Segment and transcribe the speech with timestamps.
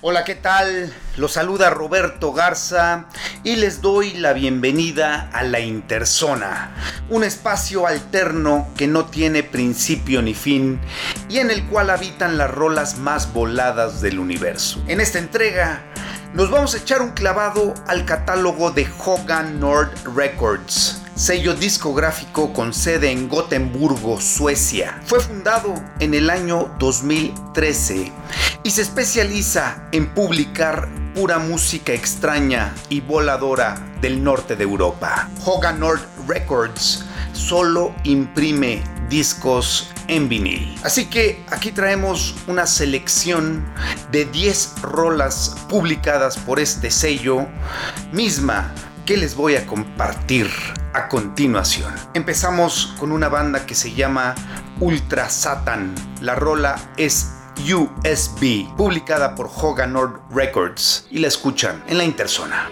[0.00, 0.94] Hola, ¿qué tal?
[1.16, 3.06] Los saluda Roberto Garza
[3.42, 6.70] y les doy la bienvenida a La Interzona,
[7.08, 10.78] un espacio alterno que no tiene principio ni fin
[11.28, 14.80] y en el cual habitan las rolas más voladas del universo.
[14.86, 15.82] En esta entrega
[16.32, 22.72] nos vamos a echar un clavado al catálogo de Hogan Nord Records sello discográfico con
[22.72, 25.02] sede en Gotemburgo, Suecia.
[25.04, 28.12] Fue fundado en el año 2013
[28.62, 35.28] y se especializa en publicar pura música extraña y voladora del norte de Europa.
[35.44, 40.72] Hogan Nord Records solo imprime discos en vinil.
[40.84, 43.66] Así que aquí traemos una selección
[44.12, 47.48] de 10 rolas publicadas por este sello,
[48.12, 48.72] misma
[49.08, 50.50] que les voy a compartir
[50.92, 51.90] a continuación.
[52.12, 54.34] Empezamos con una banda que se llama
[54.80, 55.94] Ultra Satan.
[56.20, 62.68] La rola es USB, publicada por Hogan Nord Records, y la escuchan en la interzona.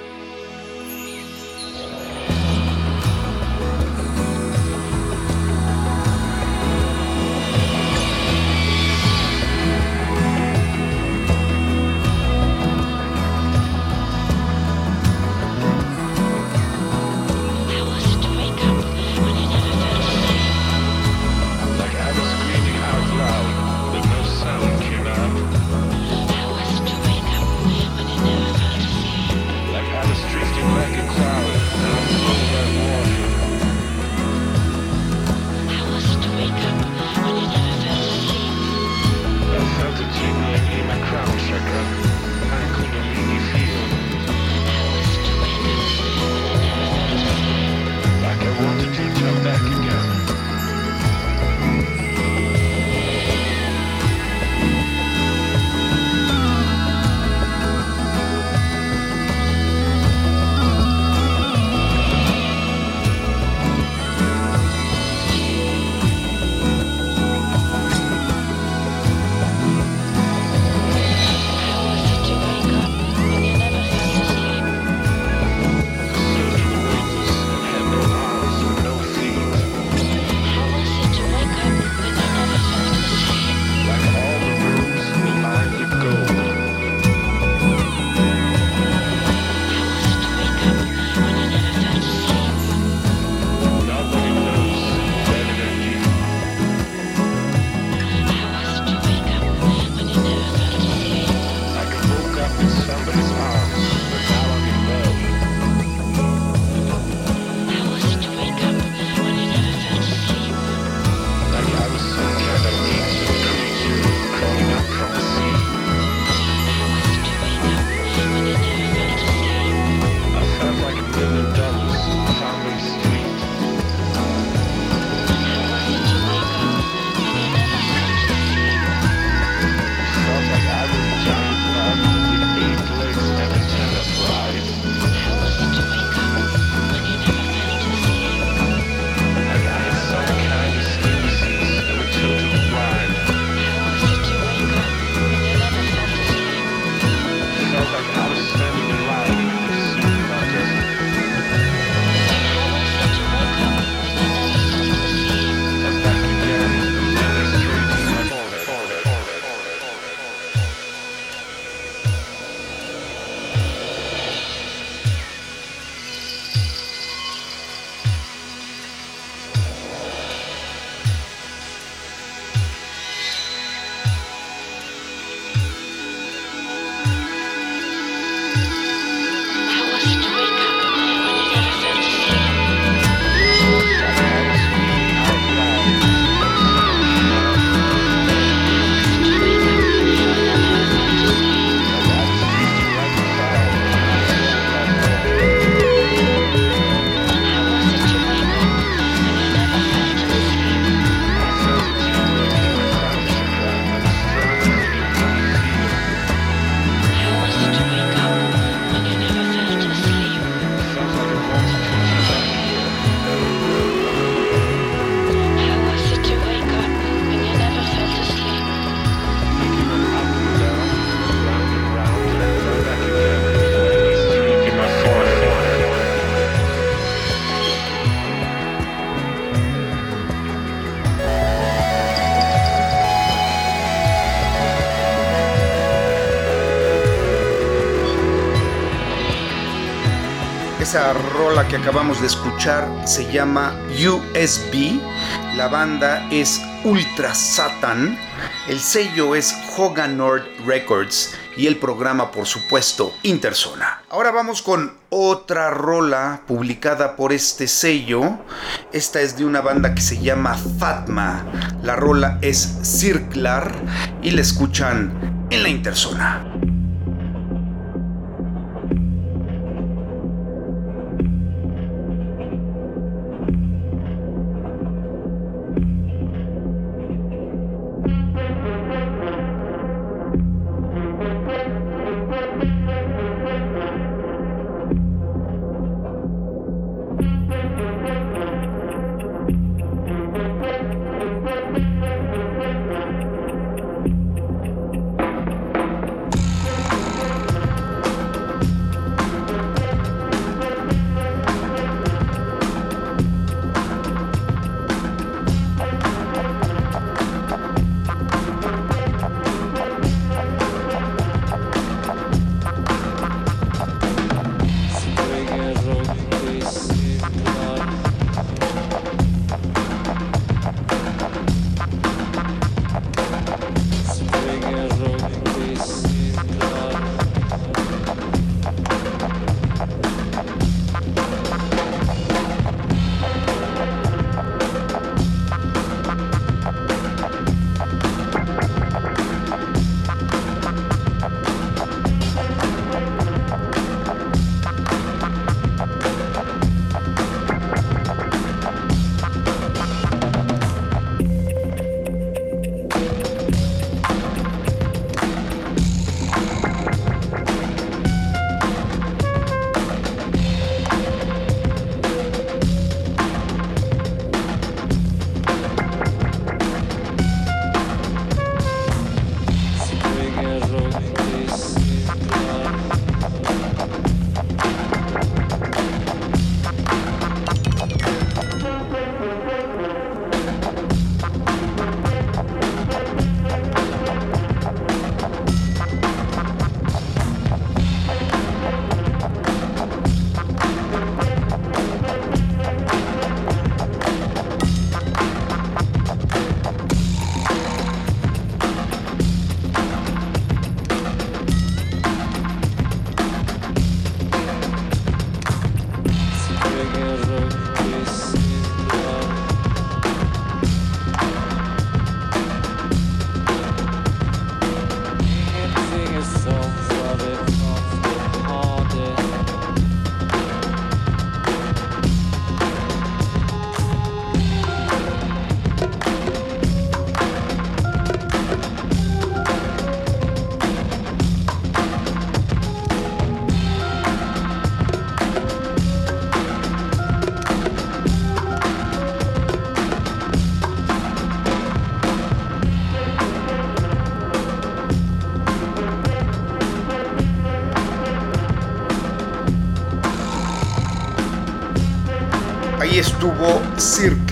[241.68, 245.00] Que acabamos de escuchar se llama USB,
[245.56, 248.16] la banda es Ultra Satan,
[248.68, 254.02] el sello es Hogan Nord Records y el programa por supuesto Interzona.
[254.10, 258.38] Ahora vamos con otra rola publicada por este sello.
[258.92, 261.44] Esta es de una banda que se llama Fatma.
[261.82, 263.72] La rola es Circular
[264.22, 266.55] y la escuchan en la Interzona.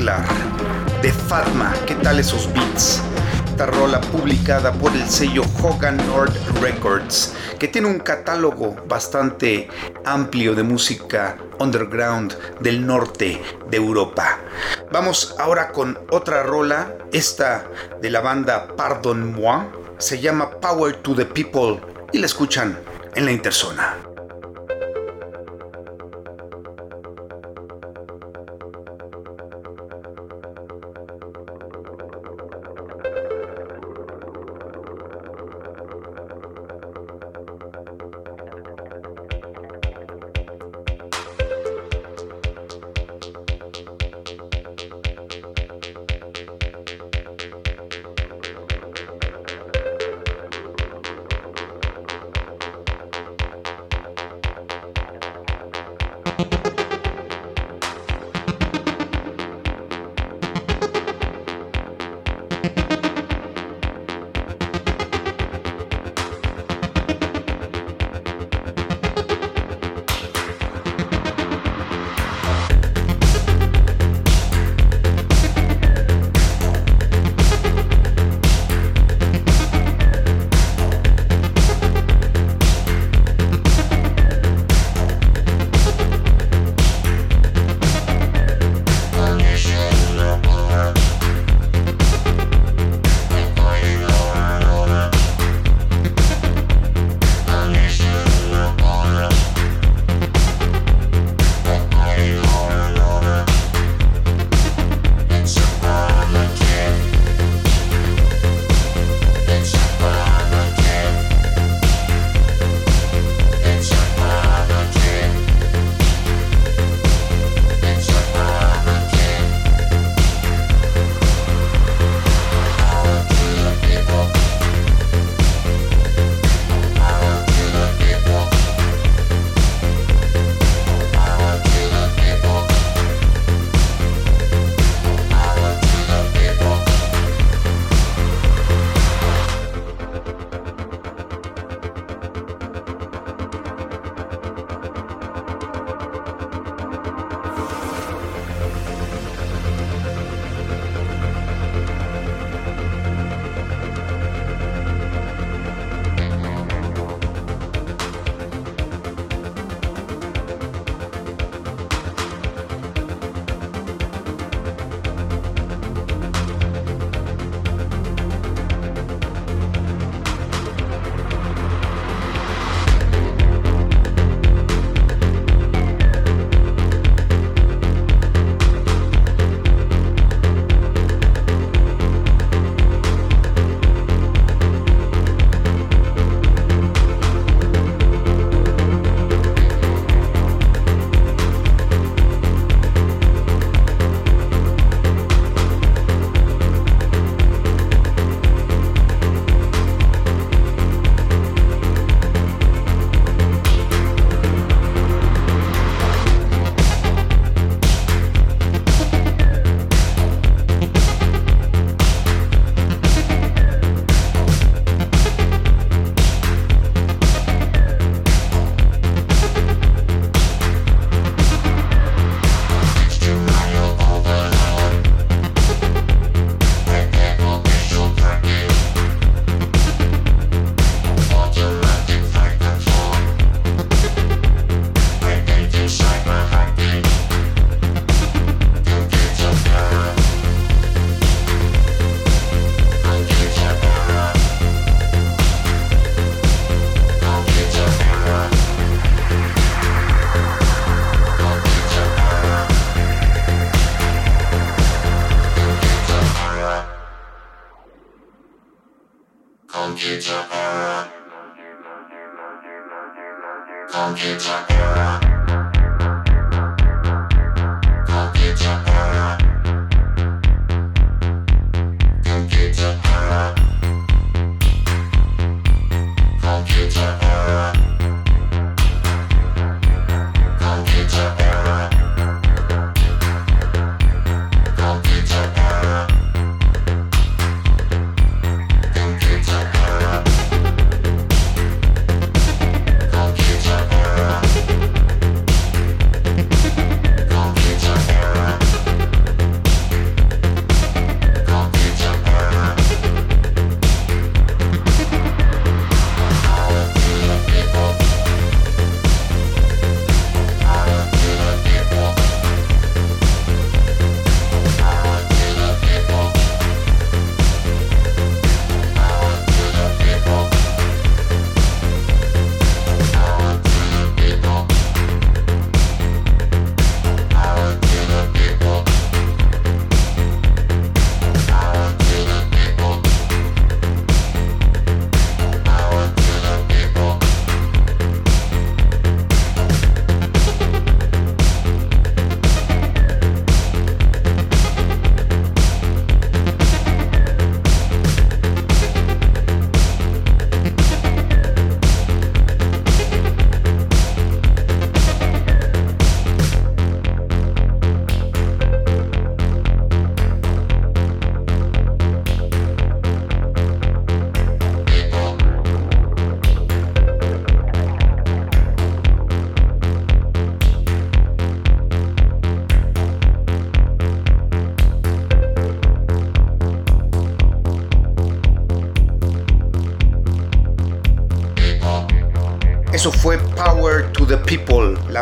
[0.05, 1.73] De Fatma.
[1.87, 3.01] ¿Qué tal esos beats?
[3.47, 9.67] Esta rola publicada por el sello Hogan Nord Records, que tiene un catálogo bastante
[10.05, 14.41] amplio de música underground del norte de Europa.
[14.93, 17.65] Vamos ahora con otra rola, esta
[18.03, 19.65] de la banda Pardon Moi,
[19.97, 21.81] se llama Power to the People
[22.13, 22.79] y la escuchan
[23.15, 23.94] en la interzona.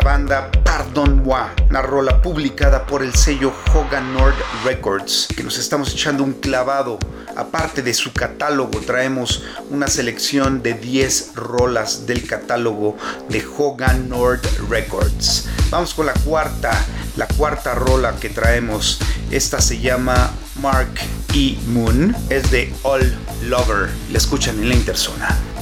[0.03, 5.93] Banda Pardon Moi, una rola publicada por el sello Hogan Nord Records, que nos estamos
[5.93, 6.99] echando un clavado.
[7.35, 12.97] Aparte de su catálogo, traemos una selección de 10 rolas del catálogo
[13.29, 15.47] de Hogan Nord Records.
[15.69, 16.71] Vamos con la cuarta,
[17.15, 18.99] la cuarta rola que traemos.
[19.31, 20.31] Esta se llama
[20.61, 20.93] Mark
[21.33, 21.57] E.
[21.67, 23.89] Moon, es de All Lover.
[24.11, 25.52] La escuchan en la interzona.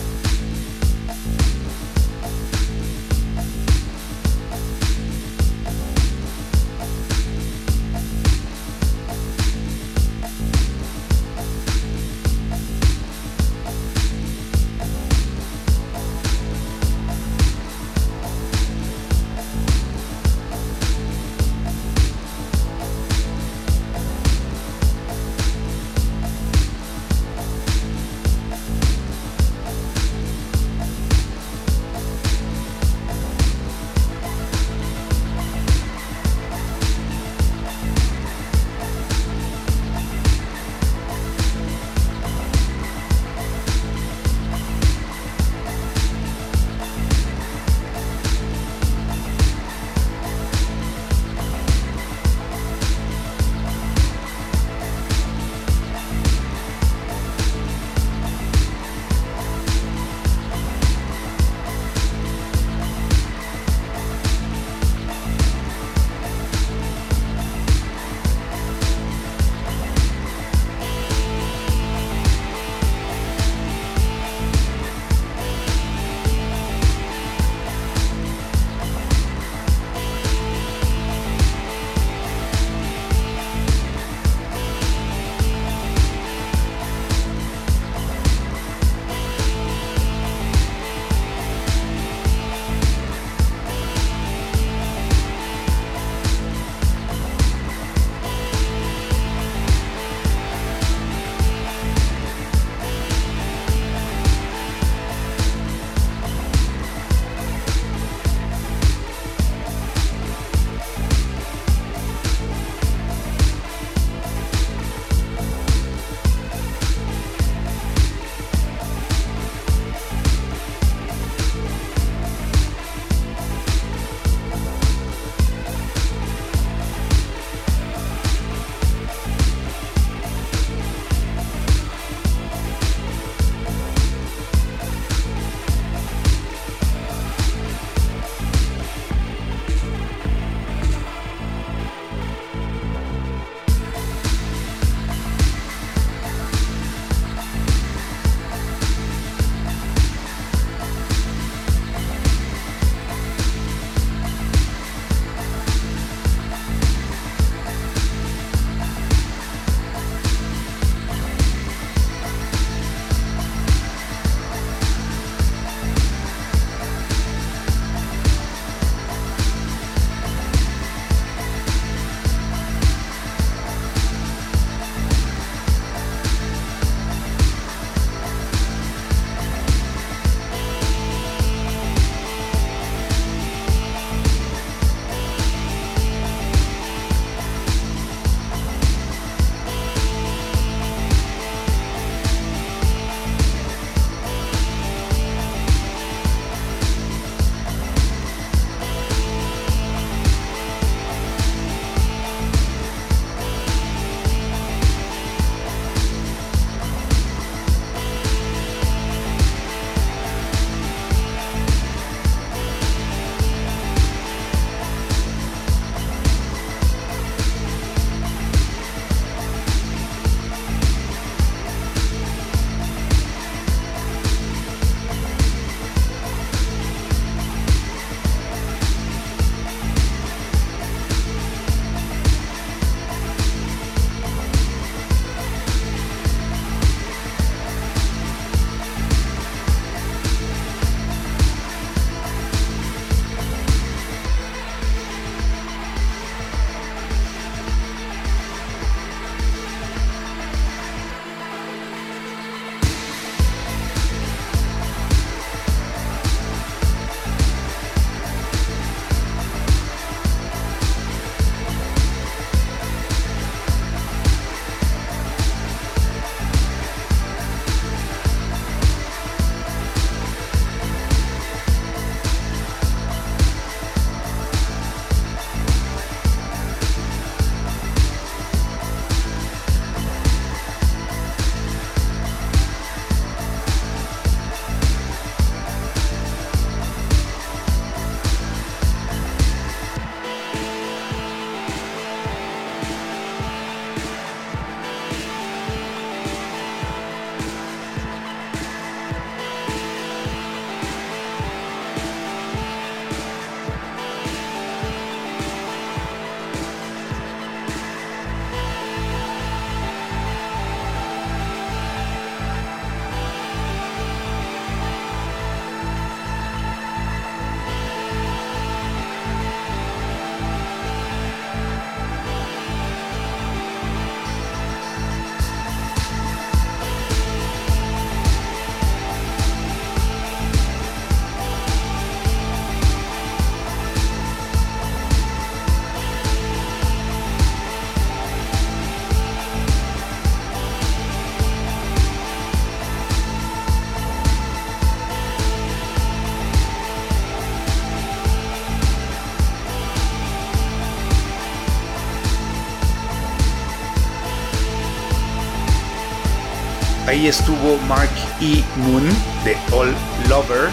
[357.22, 358.10] Ahí estuvo Mark
[358.42, 358.64] E.
[358.78, 359.08] Moon
[359.46, 359.94] de All
[360.28, 360.72] Lover,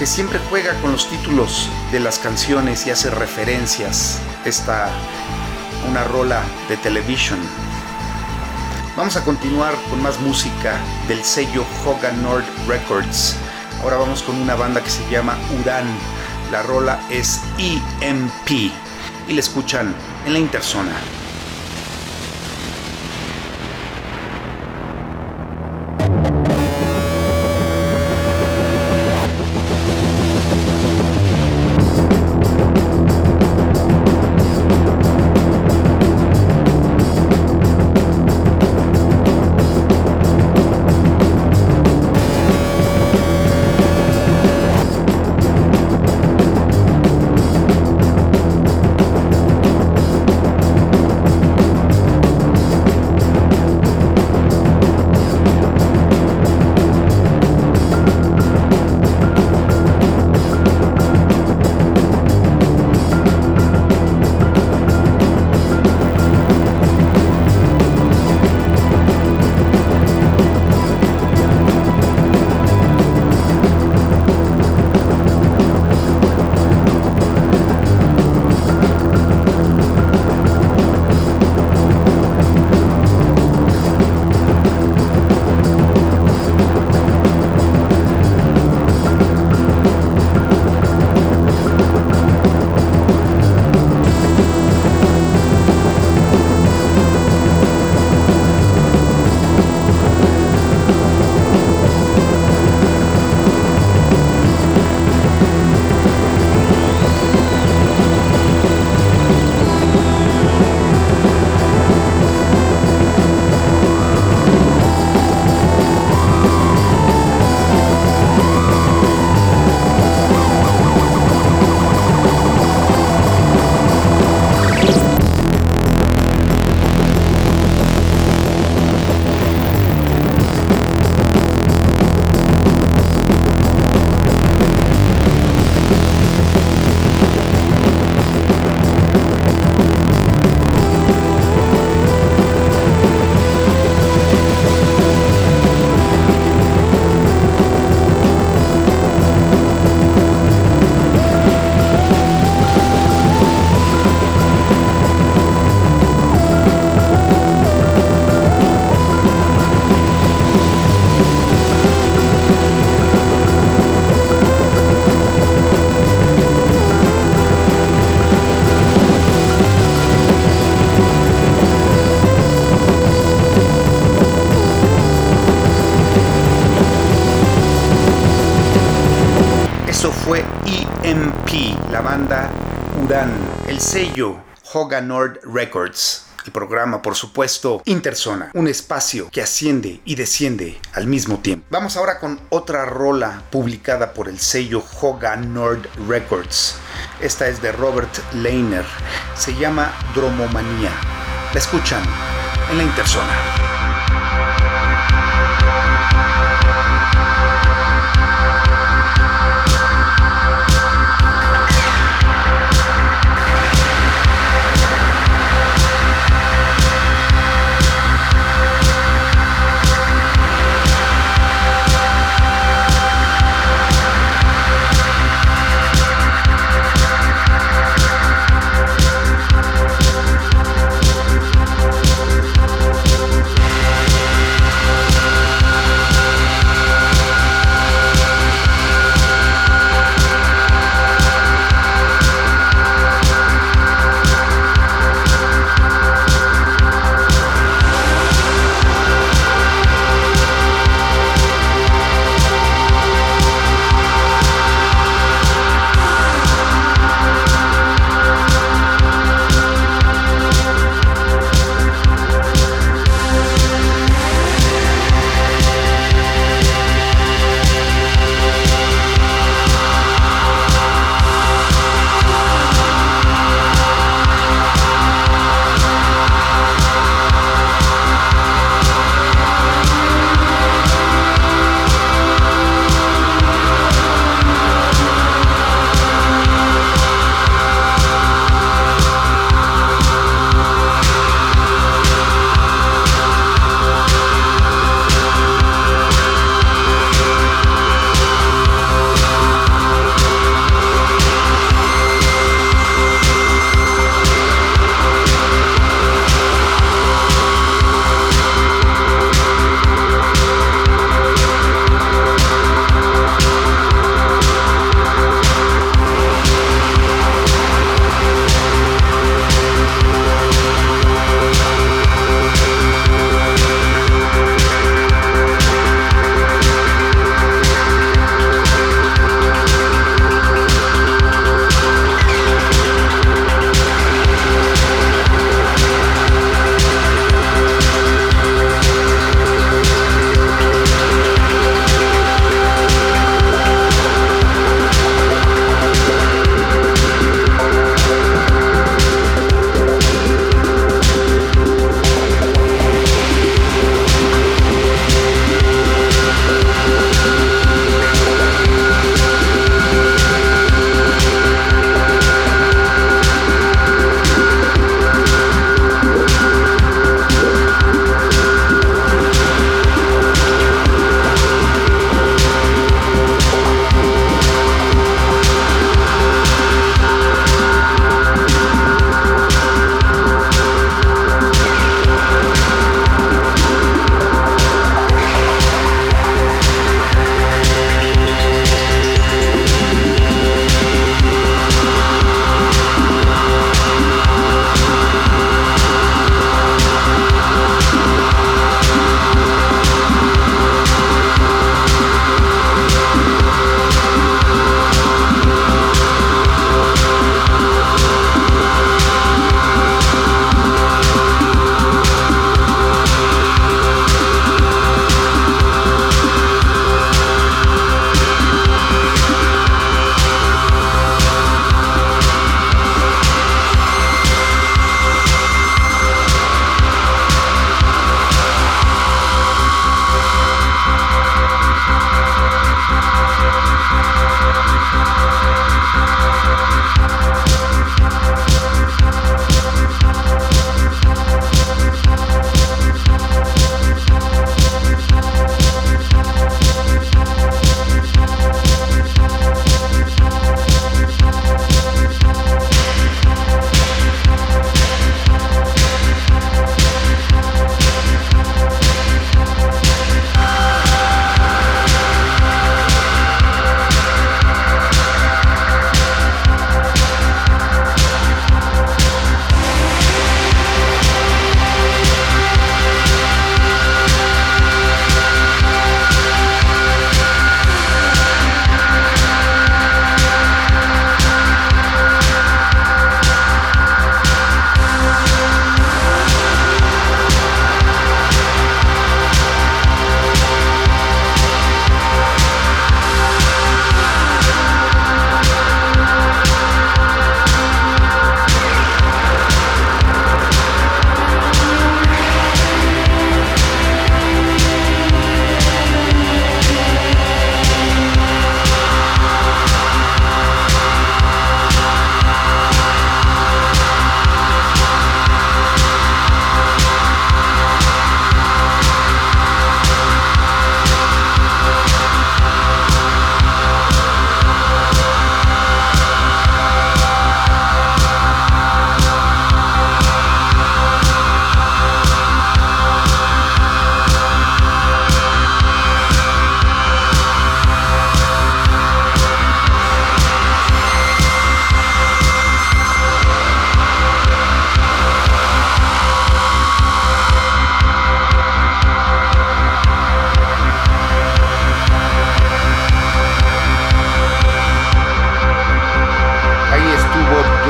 [0.00, 4.18] que siempre juega con los títulos de las canciones y hace referencias.
[4.44, 4.90] Esta
[5.88, 7.38] una rola de television.
[8.96, 13.36] Vamos a continuar con más música del sello Hogan Nord Records.
[13.80, 15.86] Ahora vamos con una banda que se llama Uran.
[16.50, 18.72] La rola es EMP
[19.28, 19.94] y la escuchan
[20.26, 20.96] en la interzona.
[184.70, 186.26] Sello Hoga Nord Records.
[186.46, 191.66] El programa, por supuesto, Interzona, un espacio que asciende y desciende al mismo tiempo.
[191.70, 196.76] Vamos ahora con otra rola publicada por el sello Hoga Nord Records.
[197.20, 198.86] Esta es de Robert Leiner.
[199.36, 200.92] Se llama Dromomanía.
[201.52, 202.02] La escuchan
[202.70, 203.69] en la Interzona.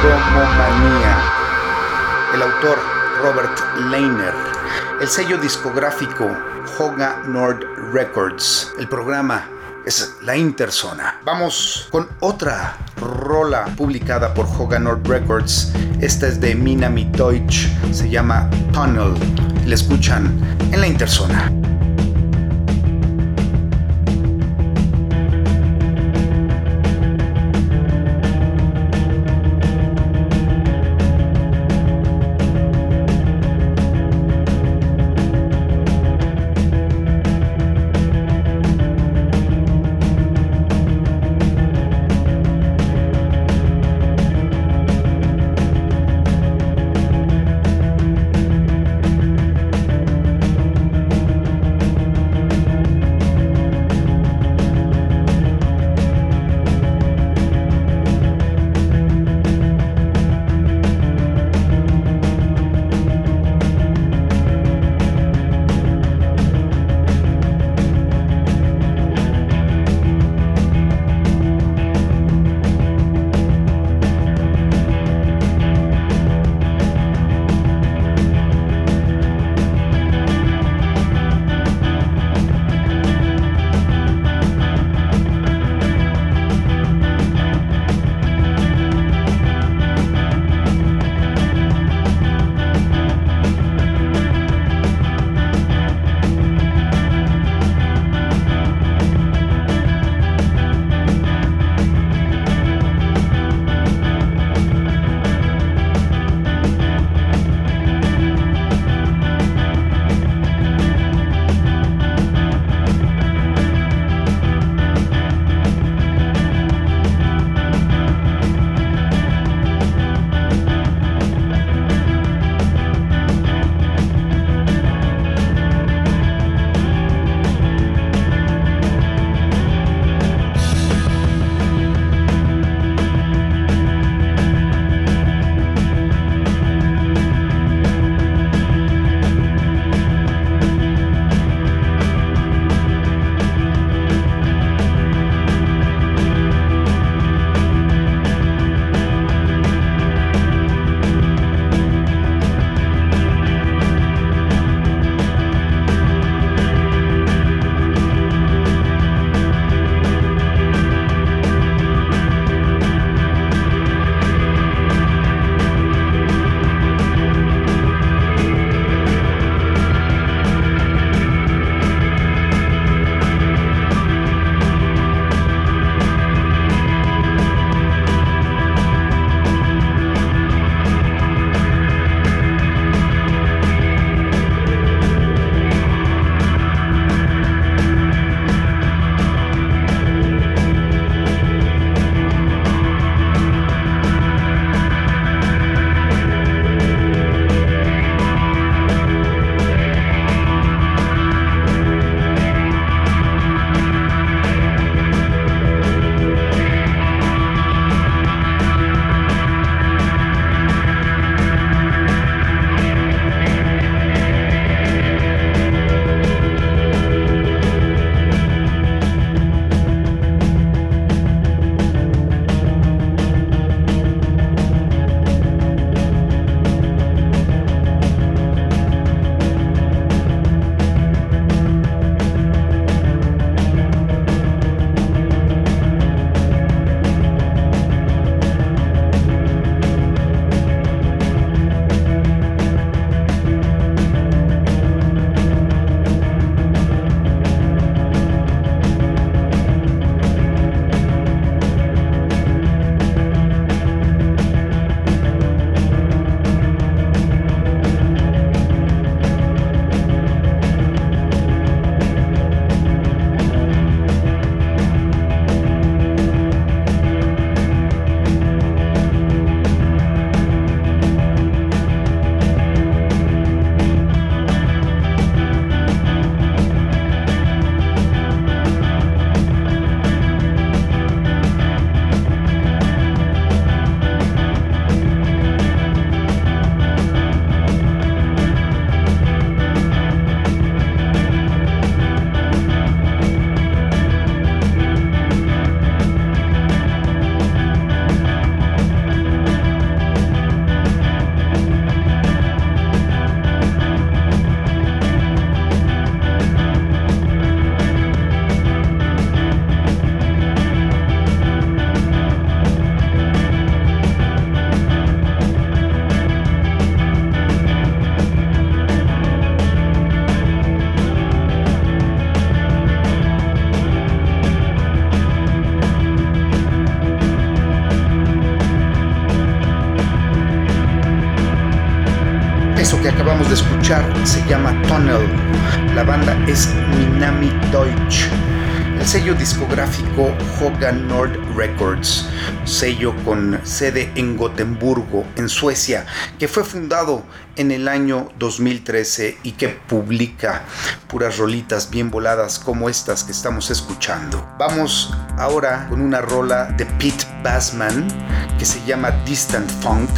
[0.02, 1.18] Melomanía.
[2.34, 2.78] El autor
[3.22, 3.58] Robert
[3.90, 4.32] Leiner.
[4.98, 6.26] El sello discográfico
[6.78, 8.72] Hoga Nord Records.
[8.78, 9.46] El programa
[9.84, 11.20] es La Interzona.
[11.24, 15.70] Vamos con otra rola publicada por Hoga Nord Records.
[16.00, 17.68] Esta es de Minami Deutsch.
[17.92, 19.12] Se llama Tunnel.
[19.66, 20.40] La escuchan
[20.72, 21.52] en La Interzona.
[337.21, 338.31] Minami Deutsch.
[338.98, 342.27] El sello discográfico Hogan Nord Records,
[342.64, 346.06] sello con sede en Gotemburgo, en Suecia,
[346.38, 347.23] que fue fundado
[347.56, 350.62] en el año 2013 y que publica
[351.08, 354.48] puras rolitas bien voladas como estas que estamos escuchando.
[354.58, 358.08] Vamos ahora con una rola de Pete Bassman
[358.58, 360.08] que se llama Distant Funk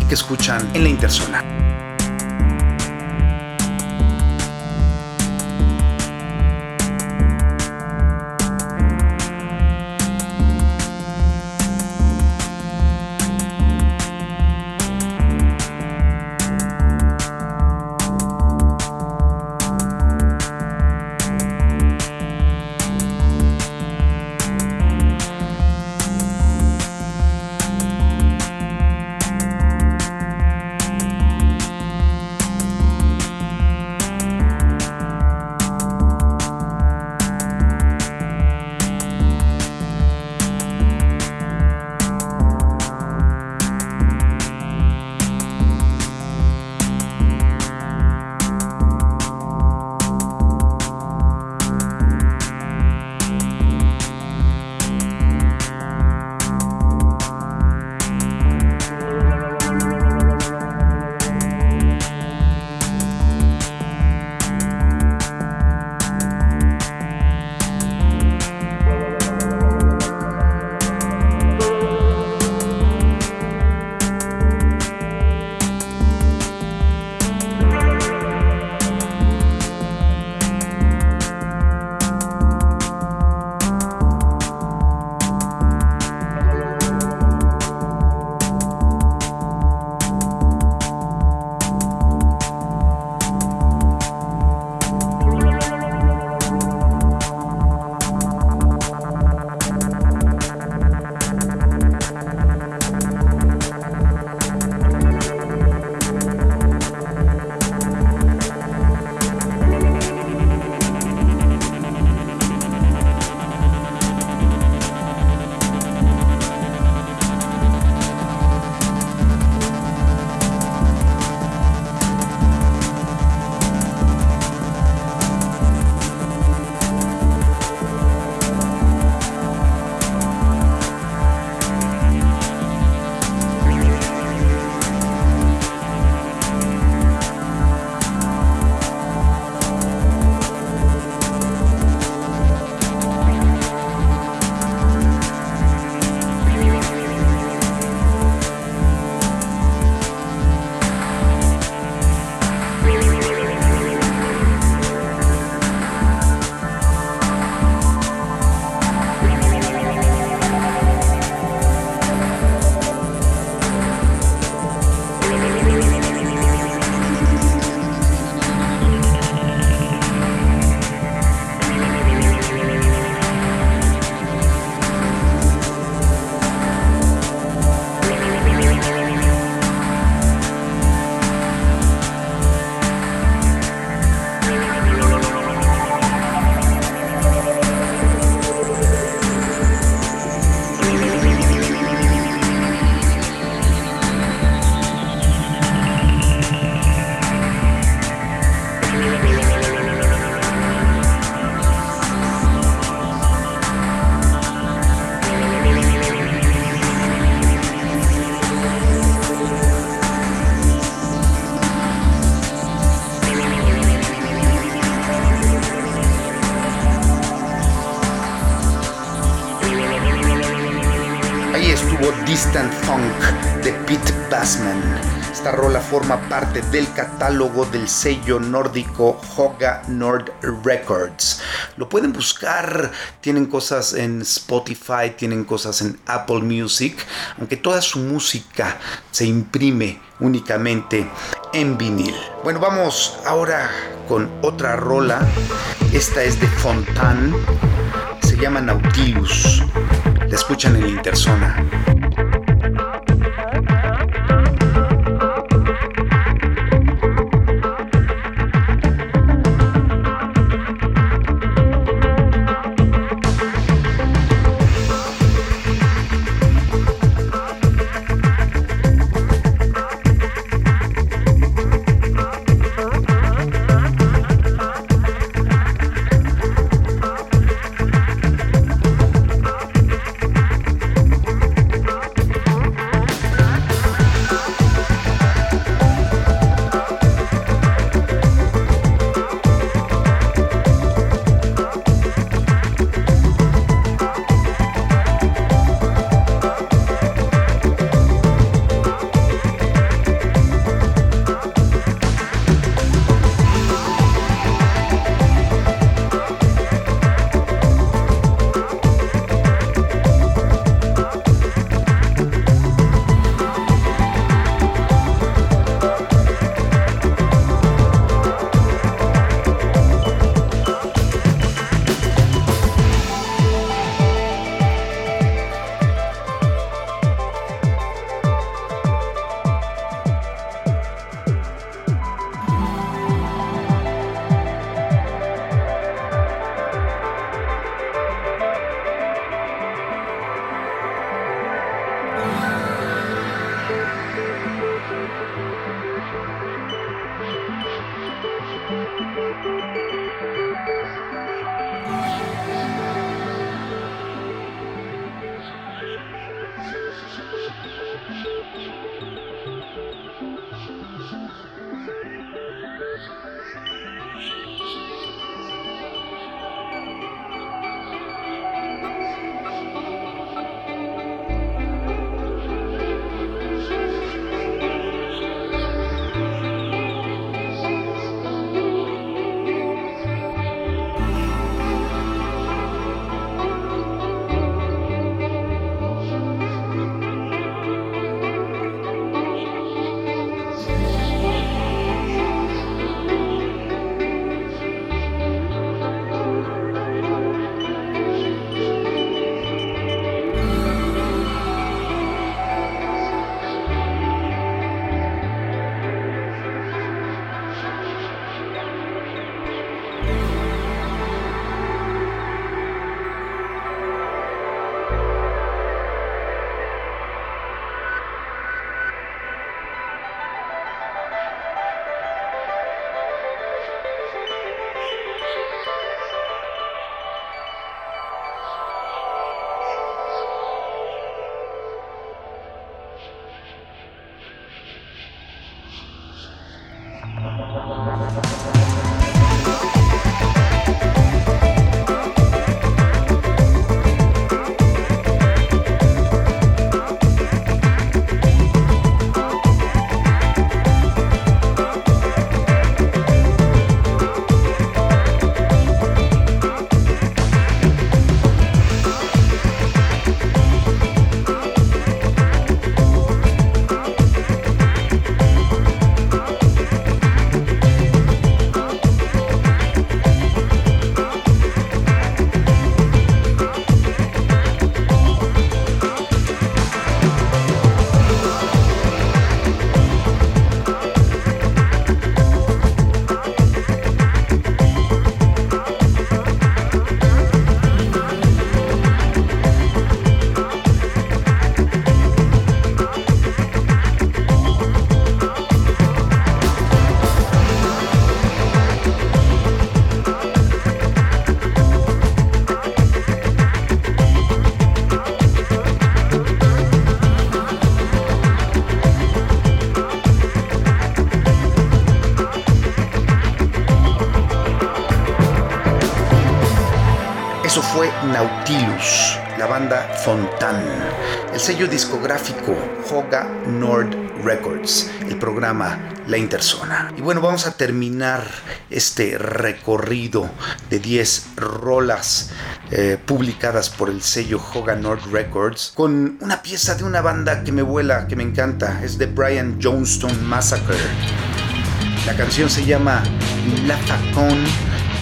[0.00, 1.49] y que escuchan en la interzona.
[226.18, 230.32] Parte del catálogo del sello nórdico Hoga Nord
[230.64, 231.40] Records.
[231.76, 232.90] Lo pueden buscar,
[233.20, 236.96] tienen cosas en Spotify, tienen cosas en Apple Music,
[237.38, 238.78] aunque toda su música
[239.10, 241.08] se imprime únicamente
[241.52, 242.16] en vinil.
[242.42, 243.70] Bueno, vamos ahora
[244.08, 245.20] con otra rola.
[245.92, 247.34] Esta es de Fontan,
[248.22, 249.62] se llama Nautilus.
[250.28, 251.99] La escuchan en la Interzona.
[521.40, 522.54] El sello discográfico
[522.92, 526.92] Hoga Nord Records, el programa La Interzona.
[526.98, 528.22] Y bueno, vamos a terminar
[528.68, 530.28] este recorrido
[530.68, 532.28] de 10 rolas
[532.70, 537.52] eh, publicadas por el sello Hoga Nord Records con una pieza de una banda que
[537.52, 540.76] me vuela, que me encanta, es de Brian Johnston Massacre.
[542.04, 543.02] La canción se llama
[543.66, 544.44] La Facon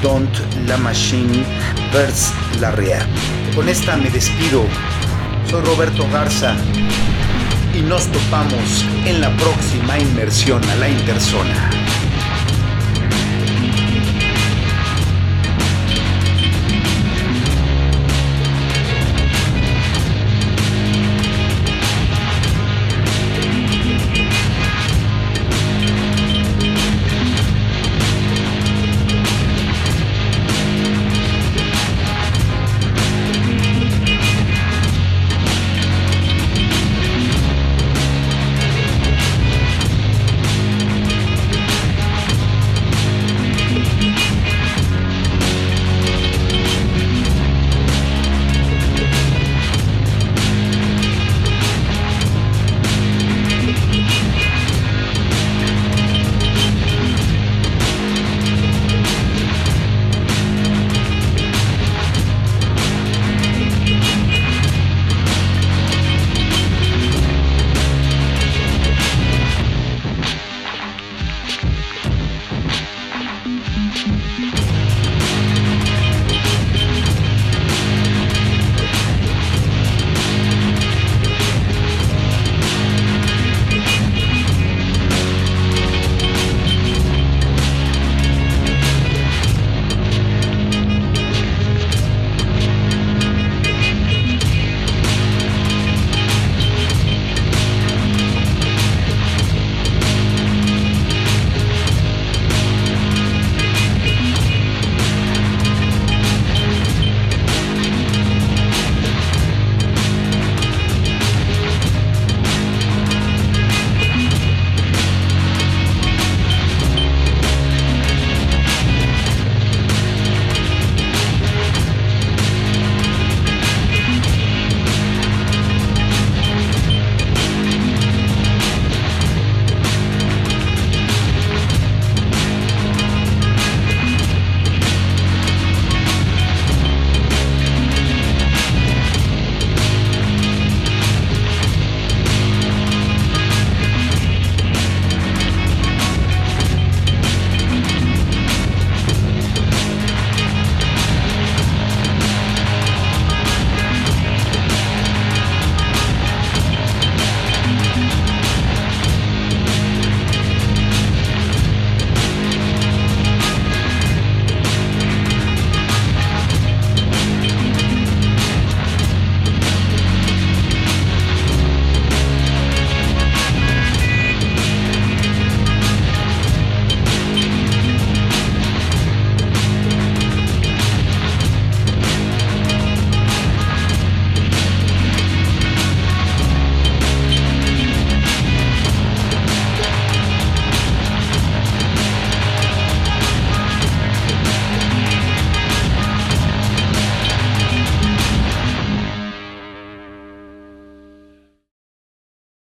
[0.02, 1.44] Don't La Machine
[1.92, 3.04] Vers La Rea.
[3.56, 4.64] Con esta me despido.
[5.48, 6.54] Soy Roberto Garza
[7.74, 11.77] y nos topamos en la próxima inmersión a la interzona.